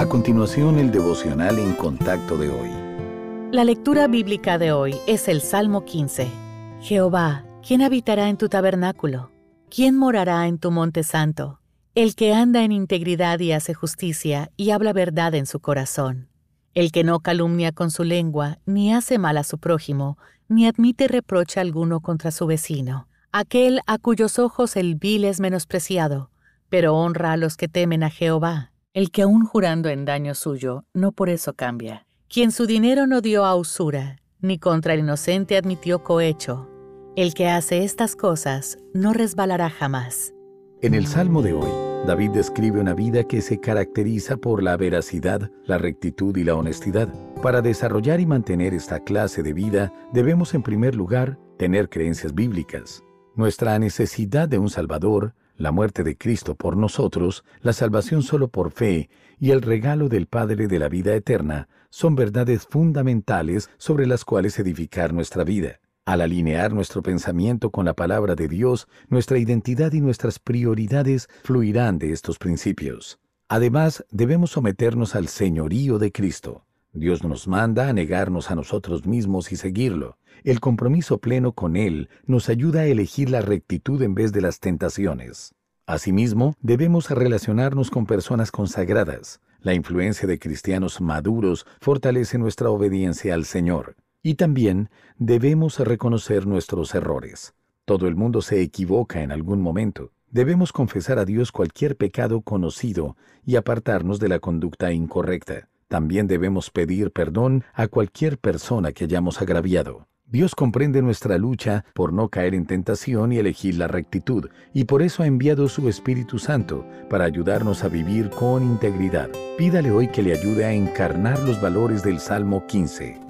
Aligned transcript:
A 0.00 0.08
continuación, 0.08 0.78
el 0.78 0.90
devocional 0.90 1.58
en 1.58 1.74
contacto 1.74 2.38
de 2.38 2.48
hoy. 2.48 2.70
La 3.52 3.64
lectura 3.64 4.06
bíblica 4.06 4.56
de 4.56 4.72
hoy 4.72 4.96
es 5.06 5.28
el 5.28 5.42
Salmo 5.42 5.84
15. 5.84 6.26
Jehová, 6.80 7.44
¿quién 7.62 7.82
habitará 7.82 8.30
en 8.30 8.38
tu 8.38 8.48
tabernáculo? 8.48 9.30
¿Quién 9.68 9.98
morará 9.98 10.46
en 10.46 10.56
tu 10.56 10.70
monte 10.70 11.02
santo? 11.02 11.60
El 11.94 12.14
que 12.14 12.32
anda 12.32 12.64
en 12.64 12.72
integridad 12.72 13.40
y 13.40 13.52
hace 13.52 13.74
justicia 13.74 14.50
y 14.56 14.70
habla 14.70 14.94
verdad 14.94 15.34
en 15.34 15.44
su 15.44 15.60
corazón. 15.60 16.30
El 16.72 16.92
que 16.92 17.04
no 17.04 17.20
calumnia 17.20 17.70
con 17.70 17.90
su 17.90 18.02
lengua, 18.02 18.58
ni 18.64 18.94
hace 18.94 19.18
mal 19.18 19.36
a 19.36 19.44
su 19.44 19.58
prójimo, 19.58 20.16
ni 20.48 20.66
admite 20.66 21.08
reproche 21.08 21.60
alguno 21.60 22.00
contra 22.00 22.30
su 22.30 22.46
vecino. 22.46 23.06
Aquel 23.32 23.82
a 23.86 23.98
cuyos 23.98 24.38
ojos 24.38 24.76
el 24.76 24.94
vil 24.94 25.26
es 25.26 25.40
menospreciado, 25.40 26.30
pero 26.70 26.96
honra 26.96 27.32
a 27.32 27.36
los 27.36 27.58
que 27.58 27.68
temen 27.68 28.02
a 28.02 28.08
Jehová. 28.08 28.70
El 28.92 29.12
que 29.12 29.22
aun 29.22 29.44
jurando 29.44 29.88
en 29.88 30.04
daño 30.04 30.34
suyo, 30.34 30.84
no 30.94 31.12
por 31.12 31.28
eso 31.28 31.54
cambia. 31.54 32.08
Quien 32.28 32.50
su 32.50 32.66
dinero 32.66 33.06
no 33.06 33.20
dio 33.20 33.44
a 33.44 33.54
usura, 33.54 34.16
ni 34.40 34.58
contra 34.58 34.94
el 34.94 35.00
inocente 35.00 35.56
admitió 35.56 36.02
cohecho. 36.02 36.68
El 37.14 37.32
que 37.32 37.46
hace 37.46 37.84
estas 37.84 38.16
cosas 38.16 38.78
no 38.92 39.12
resbalará 39.12 39.70
jamás. 39.70 40.34
En 40.82 40.94
el 40.94 41.06
Salmo 41.06 41.40
de 41.40 41.52
hoy, 41.52 41.70
David 42.04 42.30
describe 42.30 42.80
una 42.80 42.92
vida 42.92 43.22
que 43.22 43.42
se 43.42 43.60
caracteriza 43.60 44.38
por 44.38 44.60
la 44.60 44.76
veracidad, 44.76 45.52
la 45.66 45.78
rectitud 45.78 46.36
y 46.36 46.42
la 46.42 46.56
honestidad. 46.56 47.08
Para 47.44 47.62
desarrollar 47.62 48.18
y 48.18 48.26
mantener 48.26 48.74
esta 48.74 49.04
clase 49.04 49.44
de 49.44 49.52
vida, 49.52 49.92
debemos 50.12 50.52
en 50.52 50.64
primer 50.64 50.96
lugar 50.96 51.38
tener 51.58 51.90
creencias 51.90 52.34
bíblicas. 52.34 53.04
Nuestra 53.36 53.78
necesidad 53.78 54.48
de 54.48 54.58
un 54.58 54.68
Salvador, 54.68 55.34
la 55.60 55.72
muerte 55.72 56.02
de 56.04 56.16
Cristo 56.16 56.54
por 56.54 56.78
nosotros, 56.78 57.44
la 57.60 57.74
salvación 57.74 58.22
solo 58.22 58.48
por 58.48 58.72
fe 58.72 59.10
y 59.38 59.50
el 59.50 59.60
regalo 59.60 60.08
del 60.08 60.26
Padre 60.26 60.68
de 60.68 60.78
la 60.78 60.88
vida 60.88 61.14
eterna 61.14 61.68
son 61.90 62.14
verdades 62.14 62.66
fundamentales 62.66 63.68
sobre 63.76 64.06
las 64.06 64.24
cuales 64.24 64.58
edificar 64.58 65.12
nuestra 65.12 65.44
vida. 65.44 65.80
Al 66.06 66.22
alinear 66.22 66.72
nuestro 66.72 67.02
pensamiento 67.02 67.70
con 67.70 67.84
la 67.84 67.92
palabra 67.92 68.34
de 68.34 68.48
Dios, 68.48 68.88
nuestra 69.08 69.38
identidad 69.38 69.92
y 69.92 70.00
nuestras 70.00 70.38
prioridades 70.38 71.28
fluirán 71.44 71.98
de 71.98 72.12
estos 72.12 72.38
principios. 72.38 73.20
Además, 73.46 74.06
debemos 74.10 74.52
someternos 74.52 75.14
al 75.14 75.28
señorío 75.28 75.98
de 75.98 76.10
Cristo. 76.10 76.64
Dios 76.92 77.22
nos 77.22 77.46
manda 77.46 77.88
a 77.88 77.92
negarnos 77.92 78.50
a 78.50 78.56
nosotros 78.56 79.06
mismos 79.06 79.52
y 79.52 79.56
seguirlo. 79.56 80.18
El 80.42 80.58
compromiso 80.58 81.18
pleno 81.18 81.52
con 81.52 81.76
Él 81.76 82.08
nos 82.26 82.48
ayuda 82.48 82.80
a 82.80 82.86
elegir 82.86 83.30
la 83.30 83.42
rectitud 83.42 84.02
en 84.02 84.14
vez 84.14 84.32
de 84.32 84.40
las 84.40 84.58
tentaciones. 84.58 85.54
Asimismo, 85.86 86.54
debemos 86.60 87.10
relacionarnos 87.10 87.90
con 87.90 88.06
personas 88.06 88.50
consagradas. 88.50 89.40
La 89.60 89.74
influencia 89.74 90.26
de 90.26 90.38
cristianos 90.38 91.00
maduros 91.00 91.66
fortalece 91.80 92.38
nuestra 92.38 92.70
obediencia 92.70 93.34
al 93.34 93.44
Señor. 93.44 93.96
Y 94.22 94.34
también 94.34 94.90
debemos 95.16 95.78
reconocer 95.78 96.46
nuestros 96.46 96.94
errores. 96.94 97.54
Todo 97.84 98.08
el 98.08 98.16
mundo 98.16 98.42
se 98.42 98.62
equivoca 98.62 99.22
en 99.22 99.32
algún 99.32 99.60
momento. 99.60 100.12
Debemos 100.30 100.72
confesar 100.72 101.18
a 101.18 101.24
Dios 101.24 101.52
cualquier 101.52 101.96
pecado 101.96 102.40
conocido 102.42 103.16
y 103.44 103.56
apartarnos 103.56 104.18
de 104.18 104.28
la 104.28 104.38
conducta 104.38 104.92
incorrecta. 104.92 105.69
También 105.90 106.28
debemos 106.28 106.70
pedir 106.70 107.10
perdón 107.10 107.64
a 107.74 107.88
cualquier 107.88 108.38
persona 108.38 108.92
que 108.92 109.04
hayamos 109.04 109.42
agraviado. 109.42 110.06
Dios 110.24 110.54
comprende 110.54 111.02
nuestra 111.02 111.36
lucha 111.36 111.84
por 111.94 112.12
no 112.12 112.28
caer 112.28 112.54
en 112.54 112.64
tentación 112.64 113.32
y 113.32 113.38
elegir 113.38 113.74
la 113.74 113.88
rectitud, 113.88 114.50
y 114.72 114.84
por 114.84 115.02
eso 115.02 115.24
ha 115.24 115.26
enviado 115.26 115.68
su 115.68 115.88
Espíritu 115.88 116.38
Santo 116.38 116.86
para 117.08 117.24
ayudarnos 117.24 117.82
a 117.82 117.88
vivir 117.88 118.30
con 118.30 118.62
integridad. 118.62 119.30
Pídale 119.58 119.90
hoy 119.90 120.06
que 120.06 120.22
le 120.22 120.38
ayude 120.38 120.64
a 120.64 120.72
encarnar 120.72 121.40
los 121.40 121.60
valores 121.60 122.04
del 122.04 122.20
Salmo 122.20 122.64
15. 122.68 123.29